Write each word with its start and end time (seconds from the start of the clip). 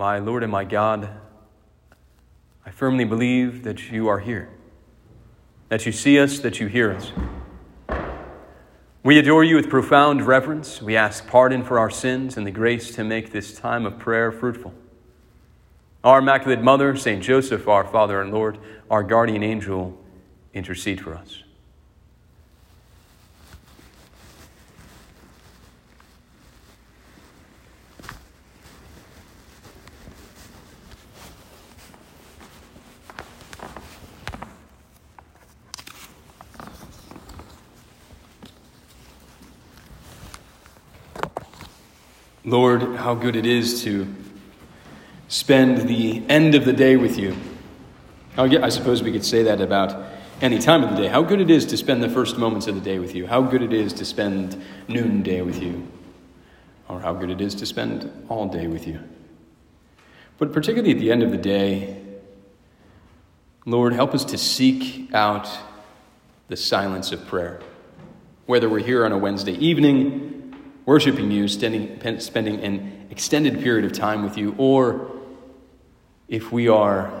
my 0.00 0.18
Lord 0.18 0.42
and 0.42 0.50
my 0.50 0.64
God, 0.64 1.10
I 2.64 2.70
firmly 2.70 3.04
believe 3.04 3.64
that 3.64 3.90
you 3.90 4.08
are 4.08 4.18
here, 4.18 4.48
that 5.68 5.84
you 5.84 5.92
see 5.92 6.18
us, 6.18 6.38
that 6.38 6.58
you 6.58 6.68
hear 6.68 6.90
us. 6.90 7.12
We 9.02 9.18
adore 9.18 9.44
you 9.44 9.56
with 9.56 9.68
profound 9.68 10.26
reverence. 10.26 10.80
We 10.80 10.96
ask 10.96 11.26
pardon 11.26 11.62
for 11.62 11.78
our 11.78 11.90
sins 11.90 12.38
and 12.38 12.46
the 12.46 12.50
grace 12.50 12.94
to 12.94 13.04
make 13.04 13.30
this 13.30 13.54
time 13.54 13.84
of 13.84 13.98
prayer 13.98 14.32
fruitful. 14.32 14.72
Our 16.02 16.20
Immaculate 16.20 16.62
Mother, 16.62 16.96
St. 16.96 17.22
Joseph, 17.22 17.68
our 17.68 17.84
Father 17.84 18.22
and 18.22 18.32
Lord, 18.32 18.56
our 18.90 19.02
guardian 19.02 19.42
angel, 19.42 20.02
intercede 20.54 21.02
for 21.02 21.14
us. 21.14 21.42
Lord, 42.44 42.96
how 42.96 43.14
good 43.14 43.36
it 43.36 43.44
is 43.44 43.82
to 43.82 44.06
spend 45.28 45.86
the 45.86 46.22
end 46.26 46.54
of 46.54 46.64
the 46.64 46.72
day 46.72 46.96
with 46.96 47.18
you. 47.18 47.36
I 48.36 48.70
suppose 48.70 49.02
we 49.02 49.12
could 49.12 49.26
say 49.26 49.42
that 49.42 49.60
about 49.60 50.08
any 50.40 50.58
time 50.58 50.82
of 50.82 50.90
the 50.90 50.96
day. 50.96 51.08
How 51.08 51.20
good 51.20 51.42
it 51.42 51.50
is 51.50 51.66
to 51.66 51.76
spend 51.76 52.02
the 52.02 52.08
first 52.08 52.38
moments 52.38 52.66
of 52.66 52.74
the 52.74 52.80
day 52.80 52.98
with 52.98 53.14
you. 53.14 53.26
How 53.26 53.42
good 53.42 53.62
it 53.62 53.74
is 53.74 53.92
to 53.94 54.06
spend 54.06 54.62
noonday 54.88 55.42
with 55.42 55.62
you. 55.62 55.86
Or 56.88 57.00
how 57.00 57.12
good 57.12 57.28
it 57.28 57.42
is 57.42 57.54
to 57.56 57.66
spend 57.66 58.10
all 58.30 58.48
day 58.48 58.66
with 58.66 58.86
you. 58.86 59.00
But 60.38 60.54
particularly 60.54 60.92
at 60.92 60.98
the 60.98 61.12
end 61.12 61.22
of 61.22 61.32
the 61.32 61.36
day, 61.36 62.02
Lord, 63.66 63.92
help 63.92 64.14
us 64.14 64.24
to 64.24 64.38
seek 64.38 65.10
out 65.12 65.46
the 66.48 66.56
silence 66.56 67.12
of 67.12 67.26
prayer. 67.26 67.60
Whether 68.46 68.66
we're 68.70 68.78
here 68.78 69.04
on 69.04 69.12
a 69.12 69.18
Wednesday 69.18 69.52
evening, 69.52 70.29
worshiping 70.86 71.30
you, 71.30 71.48
spending, 71.48 72.20
spending 72.20 72.60
an 72.60 73.06
extended 73.10 73.60
period 73.60 73.84
of 73.84 73.92
time 73.92 74.22
with 74.22 74.36
you, 74.36 74.54
or 74.58 75.10
if 76.28 76.52
we 76.52 76.68
are 76.68 77.12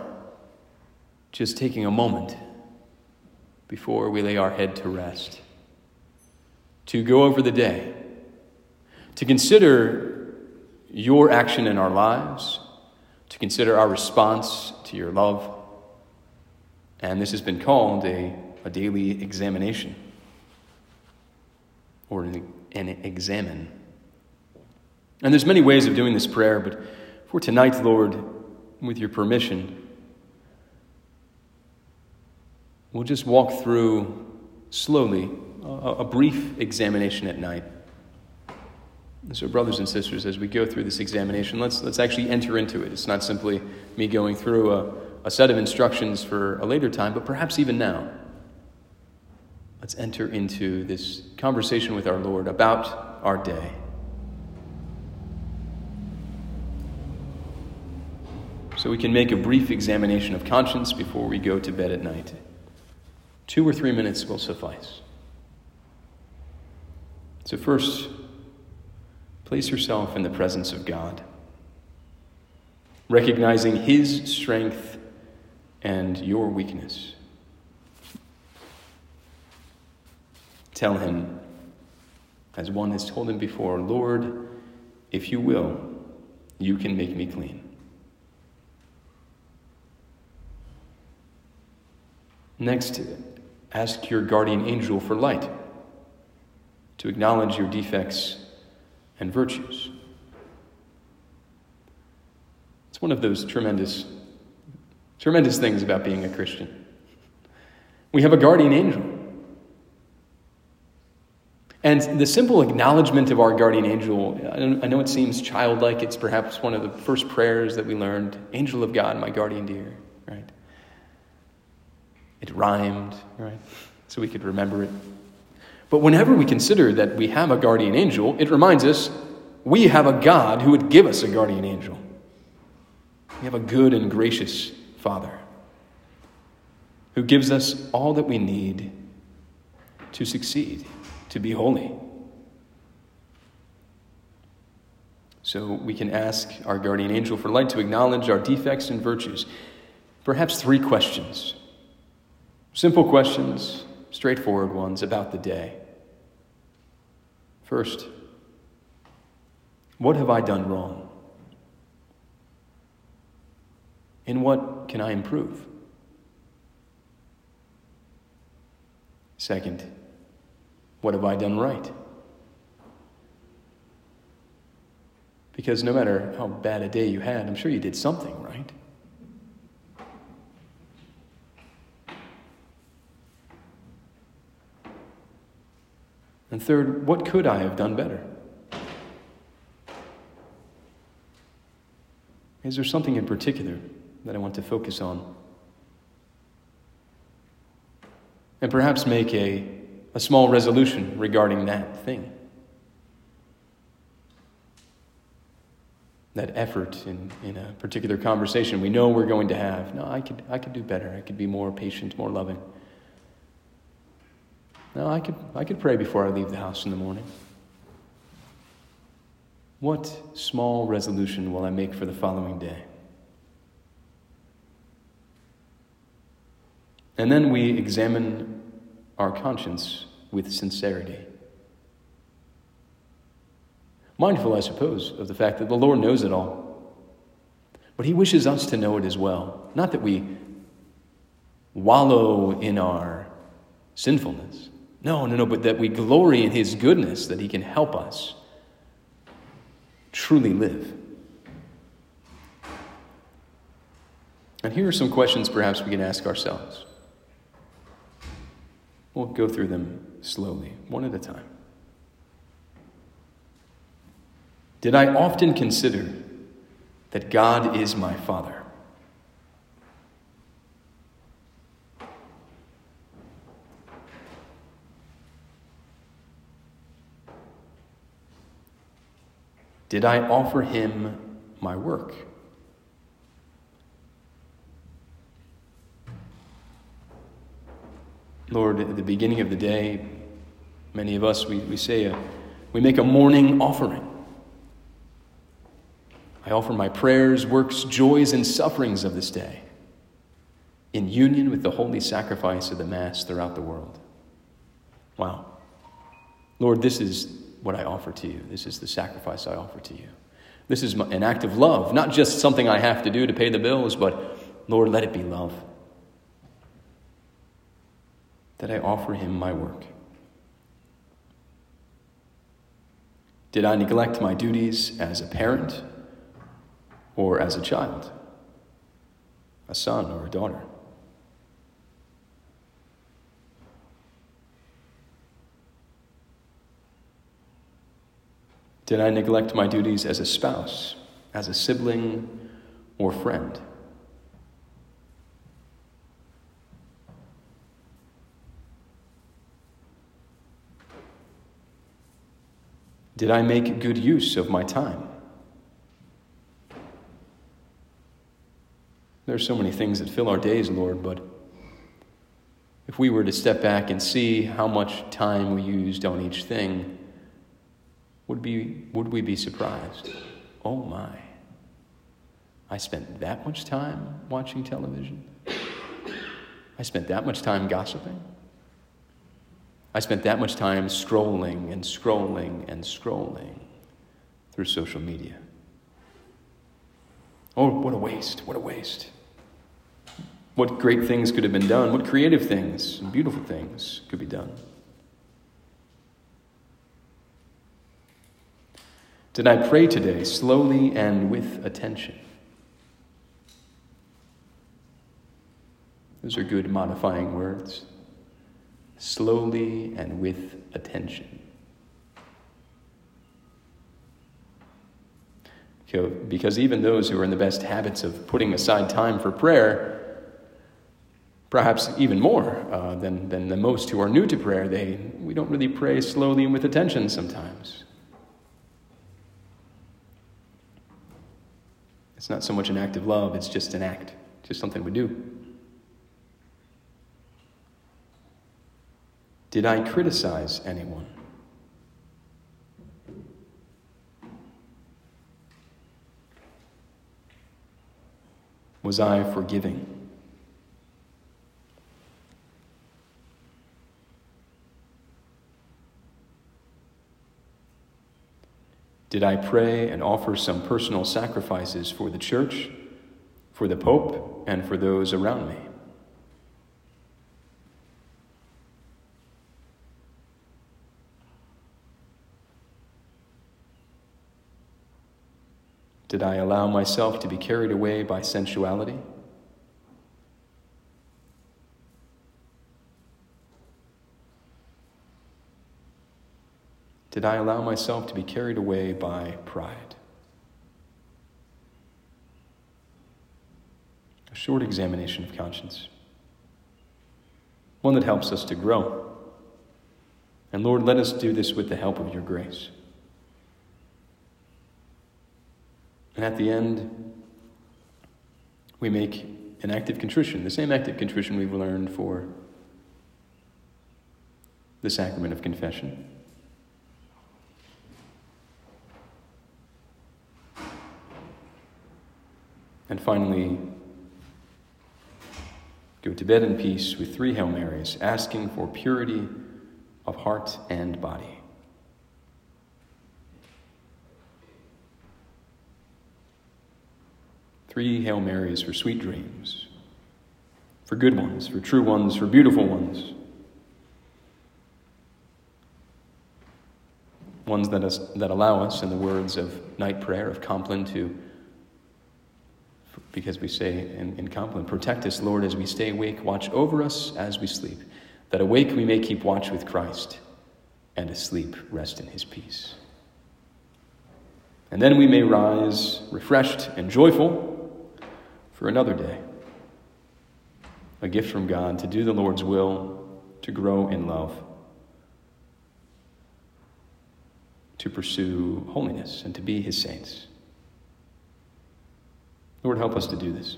just 1.32 1.56
taking 1.56 1.84
a 1.84 1.90
moment 1.90 2.36
before 3.68 4.10
we 4.10 4.22
lay 4.22 4.36
our 4.36 4.50
head 4.50 4.74
to 4.76 4.88
rest, 4.88 5.40
to 6.86 7.02
go 7.04 7.22
over 7.22 7.42
the 7.42 7.52
day, 7.52 7.94
to 9.14 9.24
consider 9.24 10.34
your 10.90 11.30
action 11.30 11.66
in 11.66 11.78
our 11.78 11.90
lives, 11.90 12.58
to 13.28 13.38
consider 13.38 13.78
our 13.78 13.88
response 13.88 14.72
to 14.84 14.96
your 14.96 15.12
love. 15.12 15.48
And 16.98 17.22
this 17.22 17.30
has 17.30 17.40
been 17.40 17.60
called 17.60 18.04
a, 18.04 18.34
a 18.64 18.70
daily 18.70 19.22
examination 19.22 19.94
or 22.08 22.24
an 22.24 22.52
and 22.72 22.88
examen. 23.04 23.68
And 25.22 25.32
there's 25.32 25.46
many 25.46 25.60
ways 25.60 25.86
of 25.86 25.94
doing 25.94 26.14
this 26.14 26.26
prayer, 26.26 26.60
but 26.60 26.80
for 27.26 27.40
tonight, 27.40 27.82
Lord, 27.84 28.16
with 28.80 28.98
your 28.98 29.08
permission, 29.08 29.88
we'll 32.92 33.04
just 33.04 33.26
walk 33.26 33.62
through 33.62 34.26
slowly 34.70 35.30
a, 35.62 35.68
a 35.68 36.04
brief 36.04 36.58
examination 36.58 37.28
at 37.28 37.38
night. 37.38 37.64
so, 39.32 39.46
brothers 39.46 39.78
and 39.78 39.88
sisters, 39.88 40.24
as 40.24 40.38
we 40.38 40.48
go 40.48 40.64
through 40.64 40.84
this 40.84 41.00
examination, 41.00 41.60
let's, 41.60 41.82
let's 41.82 41.98
actually 41.98 42.30
enter 42.30 42.56
into 42.56 42.82
it. 42.82 42.92
It's 42.92 43.06
not 43.06 43.22
simply 43.22 43.60
me 43.96 44.06
going 44.06 44.34
through 44.34 44.72
a, 44.72 44.94
a 45.24 45.30
set 45.30 45.50
of 45.50 45.58
instructions 45.58 46.24
for 46.24 46.58
a 46.60 46.66
later 46.66 46.88
time, 46.88 47.12
but 47.12 47.26
perhaps 47.26 47.58
even 47.58 47.76
now. 47.76 48.10
Let's 49.80 49.96
enter 49.96 50.28
into 50.28 50.84
this 50.84 51.22
conversation 51.38 51.94
with 51.94 52.06
our 52.06 52.18
Lord 52.18 52.48
about 52.48 53.20
our 53.22 53.38
day. 53.38 53.72
So 58.76 58.90
we 58.90 58.98
can 58.98 59.12
make 59.12 59.30
a 59.30 59.36
brief 59.36 59.70
examination 59.70 60.34
of 60.34 60.44
conscience 60.44 60.92
before 60.92 61.26
we 61.26 61.38
go 61.38 61.58
to 61.58 61.72
bed 61.72 61.90
at 61.90 62.02
night. 62.02 62.32
Two 63.46 63.66
or 63.66 63.72
three 63.72 63.92
minutes 63.92 64.24
will 64.24 64.38
suffice. 64.38 65.00
So, 67.44 67.56
first, 67.56 68.08
place 69.44 69.70
yourself 69.70 70.14
in 70.14 70.22
the 70.22 70.30
presence 70.30 70.72
of 70.72 70.84
God, 70.84 71.20
recognizing 73.08 73.76
His 73.76 74.32
strength 74.32 74.98
and 75.82 76.16
your 76.18 76.48
weakness. 76.48 77.14
Tell 80.80 80.96
him, 80.96 81.38
as 82.56 82.70
one 82.70 82.90
has 82.92 83.04
told 83.04 83.28
him 83.28 83.36
before, 83.36 83.78
Lord, 83.78 84.48
if 85.10 85.30
you 85.30 85.38
will, 85.38 85.78
you 86.58 86.78
can 86.78 86.96
make 86.96 87.14
me 87.14 87.26
clean. 87.26 87.62
Next, 92.58 92.98
ask 93.74 94.08
your 94.08 94.22
guardian 94.22 94.66
angel 94.66 95.00
for 95.00 95.14
light 95.14 95.50
to 96.96 97.08
acknowledge 97.10 97.58
your 97.58 97.68
defects 97.68 98.38
and 99.20 99.30
virtues. 99.30 99.90
It's 102.88 103.02
one 103.02 103.12
of 103.12 103.20
those 103.20 103.44
tremendous, 103.44 104.06
tremendous 105.18 105.58
things 105.58 105.82
about 105.82 106.04
being 106.04 106.24
a 106.24 106.30
Christian. 106.30 106.86
We 108.12 108.22
have 108.22 108.32
a 108.32 108.38
guardian 108.38 108.72
angel 108.72 109.19
and 111.82 112.20
the 112.20 112.26
simple 112.26 112.60
acknowledgement 112.60 113.30
of 113.30 113.40
our 113.40 113.54
guardian 113.54 113.86
angel, 113.86 114.38
I 114.52 114.86
know 114.86 115.00
it 115.00 115.08
seems 115.08 115.40
childlike. 115.40 116.02
It's 116.02 116.16
perhaps 116.16 116.62
one 116.62 116.74
of 116.74 116.82
the 116.82 116.90
first 116.90 117.26
prayers 117.28 117.76
that 117.76 117.86
we 117.86 117.94
learned 117.94 118.36
Angel 118.52 118.82
of 118.82 118.92
God, 118.92 119.18
my 119.18 119.30
guardian 119.30 119.64
dear, 119.64 119.96
right? 120.28 120.44
It 122.42 122.54
rhymed, 122.54 123.14
right? 123.38 123.58
So 124.08 124.20
we 124.20 124.28
could 124.28 124.44
remember 124.44 124.82
it. 124.82 124.90
But 125.88 125.98
whenever 125.98 126.34
we 126.34 126.44
consider 126.44 126.92
that 126.92 127.16
we 127.16 127.28
have 127.28 127.50
a 127.50 127.56
guardian 127.56 127.94
angel, 127.94 128.36
it 128.38 128.50
reminds 128.50 128.84
us 128.84 129.10
we 129.64 129.88
have 129.88 130.06
a 130.06 130.12
God 130.12 130.60
who 130.60 130.72
would 130.72 130.90
give 130.90 131.06
us 131.06 131.22
a 131.22 131.28
guardian 131.28 131.64
angel. 131.64 131.98
We 133.38 133.44
have 133.44 133.54
a 133.54 133.58
good 133.58 133.94
and 133.94 134.10
gracious 134.10 134.70
Father 134.98 135.38
who 137.14 137.22
gives 137.22 137.50
us 137.50 137.90
all 137.92 138.12
that 138.14 138.24
we 138.24 138.36
need 138.36 138.92
to 140.12 140.24
succeed 140.26 140.84
to 141.30 141.40
be 141.40 141.52
holy. 141.52 141.92
So 145.42 145.72
we 145.72 145.94
can 145.94 146.10
ask 146.10 146.48
our 146.64 146.78
guardian 146.78 147.10
angel 147.10 147.36
for 147.36 147.48
light 147.48 147.70
to 147.70 147.80
acknowledge 147.80 148.28
our 148.28 148.38
defects 148.38 148.90
and 148.90 149.00
virtues. 149.00 149.46
Perhaps 150.24 150.62
three 150.62 150.78
questions. 150.78 151.54
Simple 152.72 153.08
questions, 153.08 153.84
straightforward 154.10 154.72
ones 154.72 155.02
about 155.02 155.32
the 155.32 155.38
day. 155.38 155.76
First, 157.64 158.06
what 159.98 160.16
have 160.16 160.30
I 160.30 160.40
done 160.40 160.68
wrong? 160.68 161.08
In 164.26 164.42
what 164.42 164.88
can 164.88 165.00
I 165.00 165.10
improve? 165.10 165.66
Second, 169.36 169.82
what 171.00 171.14
have 171.14 171.24
I 171.24 171.36
done 171.36 171.58
right? 171.58 171.90
Because 175.52 175.82
no 175.82 175.92
matter 175.92 176.34
how 176.38 176.46
bad 176.46 176.82
a 176.82 176.88
day 176.88 177.06
you 177.06 177.20
had, 177.20 177.46
I'm 177.46 177.54
sure 177.54 177.70
you 177.70 177.80
did 177.80 177.96
something 177.96 178.40
right. 178.42 178.72
And 186.50 186.62
third, 186.62 187.06
what 187.06 187.26
could 187.26 187.46
I 187.46 187.58
have 187.58 187.76
done 187.76 187.94
better? 187.94 188.22
Is 192.64 192.76
there 192.76 192.84
something 192.84 193.16
in 193.16 193.24
particular 193.24 193.78
that 194.24 194.34
I 194.34 194.38
want 194.38 194.54
to 194.56 194.62
focus 194.62 195.00
on? 195.00 195.34
And 198.60 198.70
perhaps 198.70 199.06
make 199.06 199.32
a 199.32 199.79
a 200.14 200.20
small 200.20 200.48
resolution 200.48 201.18
regarding 201.18 201.66
that 201.66 202.04
thing. 202.04 202.32
That 206.34 206.56
effort 206.56 207.06
in, 207.06 207.30
in 207.42 207.56
a 207.56 207.72
particular 207.78 208.16
conversation 208.16 208.80
we 208.80 208.88
know 208.88 209.08
we're 209.08 209.26
going 209.26 209.48
to 209.48 209.56
have. 209.56 209.94
No, 209.94 210.04
I 210.04 210.20
could, 210.20 210.42
I 210.48 210.58
could 210.58 210.72
do 210.72 210.82
better. 210.82 211.14
I 211.16 211.20
could 211.20 211.36
be 211.36 211.46
more 211.46 211.72
patient, 211.72 212.16
more 212.16 212.30
loving. 212.30 212.60
No, 214.94 215.08
I 215.08 215.20
could, 215.20 215.36
I 215.54 215.64
could 215.64 215.78
pray 215.78 215.96
before 215.96 216.26
I 216.26 216.30
leave 216.30 216.50
the 216.50 216.56
house 216.56 216.84
in 216.84 216.90
the 216.90 216.96
morning. 216.96 217.24
What 219.78 220.14
small 220.34 220.86
resolution 220.86 221.52
will 221.52 221.64
I 221.64 221.70
make 221.70 221.94
for 221.94 222.04
the 222.04 222.12
following 222.12 222.58
day? 222.58 222.84
And 227.16 227.30
then 227.30 227.50
we 227.50 227.76
examine 227.76 228.59
our 229.20 229.30
conscience 229.30 230.06
with 230.30 230.50
sincerity. 230.50 231.18
Mindful, 234.16 234.54
I 234.54 234.60
suppose, 234.60 235.12
of 235.18 235.28
the 235.28 235.34
fact 235.34 235.58
that 235.58 235.68
the 235.68 235.76
Lord 235.76 235.98
knows 235.98 236.24
it 236.24 236.32
all. 236.32 236.94
But 237.98 238.06
He 238.06 238.14
wishes 238.14 238.46
us 238.46 238.64
to 238.66 238.78
know 238.78 238.96
it 238.96 239.04
as 239.04 239.18
well. 239.18 239.70
Not 239.74 239.92
that 239.92 240.00
we 240.00 240.26
wallow 241.74 242.58
in 242.60 242.78
our 242.78 243.26
sinfulness. 243.94 244.70
No, 245.02 245.26
no, 245.26 245.36
no, 245.36 245.44
but 245.44 245.64
that 245.64 245.78
we 245.78 245.88
glory 245.88 246.42
in 246.42 246.50
His 246.50 246.74
goodness, 246.74 247.26
that 247.26 247.40
He 247.40 247.48
can 247.48 247.60
help 247.60 247.94
us 247.94 248.34
truly 250.12 250.54
live. 250.54 250.94
And 254.64 254.72
here 254.72 254.88
are 254.88 254.92
some 254.92 255.10
questions 255.10 255.50
perhaps 255.50 255.82
we 255.82 255.90
can 255.90 256.00
ask 256.00 256.26
ourselves. 256.26 256.86
We'll 259.14 259.26
go 259.26 259.48
through 259.48 259.68
them 259.68 260.06
slowly, 260.22 260.74
one 260.88 261.04
at 261.04 261.14
a 261.14 261.18
time. 261.18 261.44
Did 264.80 264.94
I 264.94 265.12
often 265.12 265.52
consider 265.52 266.12
that 267.10 267.30
God 267.30 267.76
is 267.76 267.96
my 267.96 268.14
Father? 268.14 268.62
Did 279.90 280.04
I 280.04 280.20
offer 280.20 280.62
him 280.62 281.40
my 281.60 281.74
work? 281.74 282.14
Lord, 288.50 288.80
at 288.80 288.96
the 288.96 289.02
beginning 289.02 289.40
of 289.40 289.48
the 289.48 289.56
day, 289.56 290.04
many 290.92 291.14
of 291.14 291.22
us, 291.22 291.46
we, 291.46 291.58
we 291.60 291.76
say, 291.76 292.06
a, 292.06 292.18
we 292.72 292.80
make 292.80 292.98
a 292.98 293.04
morning 293.04 293.62
offering. 293.62 294.06
I 296.44 296.50
offer 296.50 296.72
my 296.72 296.88
prayers, 296.88 297.46
works, 297.46 297.84
joys, 297.84 298.32
and 298.32 298.44
sufferings 298.44 299.04
of 299.04 299.14
this 299.14 299.30
day 299.30 299.60
in 300.92 301.08
union 301.08 301.50
with 301.50 301.62
the 301.62 301.70
holy 301.70 302.00
sacrifice 302.00 302.72
of 302.72 302.78
the 302.78 302.84
Mass 302.84 303.22
throughout 303.22 303.54
the 303.54 303.60
world. 303.60 304.00
Wow. 305.16 305.46
Lord, 306.58 306.82
this 306.82 307.00
is 307.00 307.28
what 307.62 307.76
I 307.76 307.84
offer 307.84 308.10
to 308.10 308.26
you. 308.26 308.40
This 308.50 308.66
is 308.66 308.80
the 308.80 308.88
sacrifice 308.88 309.46
I 309.46 309.54
offer 309.54 309.78
to 309.78 309.94
you. 309.94 310.08
This 310.66 310.82
is 310.82 310.94
an 310.94 311.22
act 311.22 311.44
of 311.44 311.56
love, 311.56 311.94
not 311.94 312.10
just 312.10 312.40
something 312.40 312.68
I 312.68 312.80
have 312.80 313.04
to 313.04 313.10
do 313.10 313.26
to 313.26 313.32
pay 313.32 313.48
the 313.48 313.58
bills, 313.58 313.94
but 313.94 314.38
Lord, 314.66 314.88
let 314.88 315.04
it 315.04 315.12
be 315.12 315.22
love 315.22 315.52
that 318.60 318.70
I 318.70 318.78
offer 318.78 319.14
him 319.14 319.34
my 319.34 319.52
work? 319.54 319.84
Did 323.52 323.64
I 323.64 323.74
neglect 323.74 324.20
my 324.20 324.34
duties 324.34 325.00
as 325.00 325.22
a 325.22 325.26
parent 325.26 325.82
or 327.16 327.40
as 327.40 327.56
a 327.56 327.62
child, 327.62 328.12
a 329.66 329.74
son 329.74 330.12
or 330.12 330.26
a 330.26 330.30
daughter? 330.30 330.60
Did 338.84 339.00
I 339.00 339.08
neglect 339.08 339.54
my 339.54 339.66
duties 339.66 340.04
as 340.04 340.20
a 340.20 340.26
spouse, 340.26 340.96
as 341.32 341.48
a 341.48 341.54
sibling, 341.54 342.50
or 342.98 343.10
friend? 343.10 343.58
Did 353.20 353.30
I 353.30 353.42
make 353.42 353.80
good 353.80 353.98
use 353.98 354.38
of 354.38 354.48
my 354.48 354.62
time? 354.62 355.06
There 359.26 359.34
are 359.34 359.38
so 359.38 359.54
many 359.54 359.70
things 359.70 359.98
that 359.98 360.08
fill 360.08 360.26
our 360.26 360.38
days, 360.38 360.70
Lord, 360.70 361.02
but 361.02 361.20
if 362.88 362.98
we 362.98 363.10
were 363.10 363.22
to 363.22 363.30
step 363.30 363.60
back 363.60 363.90
and 363.90 364.02
see 364.02 364.40
how 364.44 364.66
much 364.66 365.10
time 365.10 365.54
we 365.54 365.60
used 365.60 366.06
on 366.06 366.22
each 366.22 366.44
thing, 366.44 366.96
would, 368.26 368.40
be, 368.40 368.86
would 368.94 369.08
we 369.08 369.20
be 369.20 369.36
surprised? 369.36 370.08
Oh 370.64 370.76
my. 370.76 371.14
I 372.70 372.78
spent 372.78 373.20
that 373.20 373.44
much 373.44 373.66
time 373.66 374.18
watching 374.30 374.64
television? 374.64 375.22
I 376.78 376.82
spent 376.84 377.06
that 377.08 377.26
much 377.26 377.42
time 377.42 377.68
gossiping? 377.68 378.18
I 379.92 380.00
spent 380.00 380.22
that 380.22 380.38
much 380.38 380.54
time 380.54 380.86
scrolling 380.86 381.72
and 381.72 381.82
scrolling 381.82 382.68
and 382.68 382.84
scrolling 382.84 383.58
through 384.52 384.66
social 384.66 385.00
media. 385.00 385.36
Oh, 387.56 387.68
what 387.68 387.92
a 387.92 387.96
waste! 387.96 388.40
What 388.46 388.56
a 388.56 388.60
waste. 388.60 389.10
What 390.54 390.78
great 390.78 391.06
things 391.06 391.32
could 391.32 391.42
have 391.42 391.52
been 391.52 391.66
done. 391.66 391.92
What 391.92 392.04
creative 392.04 392.46
things 392.46 393.00
and 393.00 393.10
beautiful 393.10 393.42
things 393.42 394.02
could 394.08 394.18
be 394.18 394.26
done. 394.26 394.52
Did 399.32 399.46
I 399.46 399.68
pray 399.68 399.86
today 399.86 400.22
slowly 400.22 400.94
and 400.94 401.30
with 401.30 401.64
attention? 401.64 402.18
Those 406.22 406.36
are 406.36 406.44
good 406.44 406.70
modifying 406.70 407.34
words 407.34 407.84
slowly 409.00 409.94
and 409.96 410.20
with 410.20 410.62
attention. 410.74 411.38
Because 416.28 416.58
even 416.58 416.82
those 416.82 417.08
who 417.08 417.18
are 417.18 417.24
in 417.24 417.30
the 417.30 417.36
best 417.36 417.62
habits 417.62 418.04
of 418.04 418.28
putting 418.28 418.54
aside 418.54 418.88
time 418.88 419.18
for 419.18 419.32
prayer, 419.32 420.28
perhaps 421.48 421.90
even 421.98 422.20
more 422.20 422.64
uh, 422.70 422.94
than, 422.94 423.28
than 423.28 423.48
the 423.48 423.56
most 423.56 423.90
who 423.90 424.00
are 424.00 424.08
new 424.08 424.26
to 424.26 424.36
prayer, 424.36 424.68
they, 424.68 425.00
we 425.18 425.34
don't 425.34 425.50
really 425.50 425.66
pray 425.66 426.00
slowly 426.00 426.44
and 426.44 426.52
with 426.52 426.64
attention 426.64 427.08
sometimes. 427.08 427.82
It's 432.16 432.30
not 432.30 432.44
so 432.44 432.52
much 432.52 432.68
an 432.68 432.76
act 432.76 432.96
of 432.96 433.06
love, 433.08 433.34
it's 433.34 433.48
just 433.48 433.74
an 433.74 433.82
act, 433.82 434.12
just 434.44 434.60
something 434.60 434.84
we 434.84 434.92
do. 434.92 435.39
Did 439.50 439.66
I 439.66 439.88
criticize 439.88 440.60
anyone? 440.64 441.06
Was 448.82 449.00
I 449.00 449.24
forgiving? 449.32 450.00
Did 459.10 459.24
I 459.24 459.34
pray 459.34 459.90
and 459.90 460.04
offer 460.04 460.36
some 460.36 460.62
personal 460.62 461.04
sacrifices 461.04 461.90
for 461.90 462.10
the 462.10 462.18
church, 462.18 462.70
for 463.52 463.66
the 463.66 463.74
Pope, 463.74 464.44
and 464.46 464.64
for 464.64 464.76
those 464.76 465.12
around 465.12 465.48
me? 465.48 465.69
Did 476.10 476.24
I 476.24 476.34
allow 476.34 476.66
myself 476.66 477.20
to 477.20 477.28
be 477.28 477.36
carried 477.36 477.70
away 477.70 478.02
by 478.02 478.20
sensuality? 478.20 478.98
Did 487.12 487.24
I 487.24 487.36
allow 487.36 487.62
myself 487.62 488.08
to 488.08 488.14
be 488.14 488.24
carried 488.24 488.58
away 488.58 488.92
by 488.92 489.36
pride? 489.44 489.94
A 494.32 494.34
short 494.34 494.62
examination 494.62 495.22
of 495.22 495.36
conscience, 495.36 495.88
one 497.82 497.94
that 497.94 498.02
helps 498.02 498.32
us 498.32 498.42
to 498.46 498.56
grow. 498.56 499.16
And 500.52 500.64
Lord, 500.64 500.82
let 500.82 500.96
us 500.96 501.12
do 501.12 501.32
this 501.32 501.52
with 501.52 501.68
the 501.68 501.76
help 501.76 502.00
of 502.00 502.12
your 502.12 502.22
grace. 502.22 502.70
And 506.20 506.30
at 506.30 506.36
the 506.36 506.50
end, 506.50 507.14
we 508.78 508.90
make 508.90 509.24
an 509.62 509.70
act 509.70 509.88
of 509.88 509.98
contrition, 509.98 510.44
the 510.44 510.50
same 510.50 510.70
act 510.70 510.86
of 510.86 510.98
contrition 510.98 511.38
we've 511.38 511.54
learned 511.54 511.90
for 511.90 512.28
the 514.82 514.90
sacrament 514.90 515.32
of 515.32 515.40
confession. 515.40 516.06
And 522.90 523.00
finally, 523.00 523.58
go 526.02 526.12
to 526.12 526.24
bed 526.26 526.42
in 526.42 526.58
peace 526.58 526.96
with 526.96 527.16
three 527.16 527.32
Hail 527.32 527.48
Marys, 527.48 527.96
asking 528.02 528.50
for 528.50 528.66
purity 528.66 529.26
of 530.04 530.16
heart 530.16 530.58
and 530.68 531.00
body. 531.00 531.39
Three 537.70 538.02
Hail 538.02 538.18
Marys 538.20 538.60
for 538.60 538.72
sweet 538.72 538.98
dreams, 538.98 539.68
for 540.84 540.96
good 540.96 541.16
ones, 541.16 541.46
for 541.46 541.60
true 541.60 541.82
ones, 541.82 542.16
for 542.16 542.26
beautiful 542.26 542.66
ones. 542.66 543.14
Ones 547.46 547.68
that, 547.68 547.84
us, 547.84 547.98
that 548.16 548.32
allow 548.32 548.60
us, 548.60 548.82
in 548.82 548.90
the 548.90 548.96
words 548.96 549.36
of 549.36 549.78
night 549.78 550.00
prayer 550.00 550.28
of 550.28 550.40
Compline, 550.40 550.84
to, 550.86 551.16
because 553.12 553.38
we 553.38 553.46
say 553.46 553.94
in, 553.96 554.18
in 554.18 554.26
Compline, 554.26 554.64
protect 554.64 555.06
us, 555.06 555.22
Lord, 555.22 555.44
as 555.44 555.54
we 555.54 555.64
stay 555.64 555.90
awake, 555.90 556.24
watch 556.24 556.50
over 556.50 556.82
us 556.82 557.14
as 557.14 557.38
we 557.38 557.46
sleep, 557.46 557.78
that 558.30 558.40
awake 558.40 558.74
we 558.74 558.84
may 558.84 558.98
keep 558.98 559.22
watch 559.22 559.50
with 559.50 559.64
Christ, 559.64 560.18
and 560.96 561.08
asleep 561.08 561.54
rest 561.70 562.00
in 562.00 562.08
his 562.08 562.24
peace. 562.24 562.74
And 564.72 564.82
then 564.82 564.98
we 564.98 565.06
may 565.06 565.22
rise 565.22 566.00
refreshed 566.10 566.68
and 566.76 566.90
joyful 566.90 567.49
for 568.60 568.68
another 568.68 568.92
day. 568.92 569.18
A 571.00 571.08
gift 571.08 571.32
from 571.32 571.46
God 571.46 571.78
to 571.78 571.86
do 571.86 572.04
the 572.04 572.12
Lord's 572.12 572.44
will, 572.44 573.08
to 573.40 573.50
grow 573.50 573.88
in 573.88 574.06
love, 574.06 574.36
to 577.78 577.88
pursue 577.88 578.66
holiness, 578.68 579.22
and 579.24 579.34
to 579.34 579.40
be 579.40 579.62
his 579.62 579.80
saints. 579.80 580.26
Lord, 582.62 582.76
help 582.76 582.96
us 582.96 583.06
to 583.06 583.16
do 583.16 583.32
this. 583.32 583.56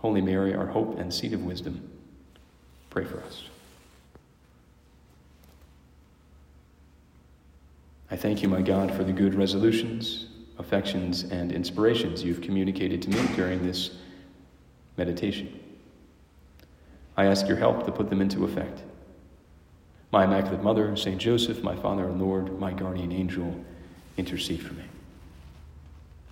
Holy 0.00 0.20
Mary, 0.20 0.54
our 0.54 0.66
hope 0.66 0.98
and 0.98 1.12
seat 1.12 1.32
of 1.32 1.42
wisdom, 1.42 1.88
pray 2.90 3.06
for 3.06 3.22
us. 3.22 3.44
I 8.10 8.16
thank 8.16 8.42
you, 8.42 8.50
my 8.50 8.60
God, 8.60 8.94
for 8.94 9.02
the 9.02 9.14
good 9.14 9.34
resolutions 9.34 10.26
affections, 10.58 11.24
and 11.24 11.52
inspirations 11.52 12.22
you've 12.22 12.40
communicated 12.40 13.02
to 13.02 13.10
me 13.10 13.36
during 13.36 13.62
this 13.62 13.96
meditation. 14.96 15.60
I 17.16 17.26
ask 17.26 17.46
your 17.46 17.56
help 17.56 17.84
to 17.86 17.92
put 17.92 18.10
them 18.10 18.20
into 18.20 18.44
effect. 18.44 18.82
My 20.12 20.24
Immaculate 20.24 20.62
Mother, 20.62 20.96
St. 20.96 21.20
Joseph, 21.20 21.62
my 21.62 21.74
Father 21.74 22.04
and 22.04 22.20
Lord, 22.20 22.58
my 22.58 22.72
guardian 22.72 23.12
angel, 23.12 23.64
intercede 24.16 24.62
for 24.62 24.74
me. 24.74 24.84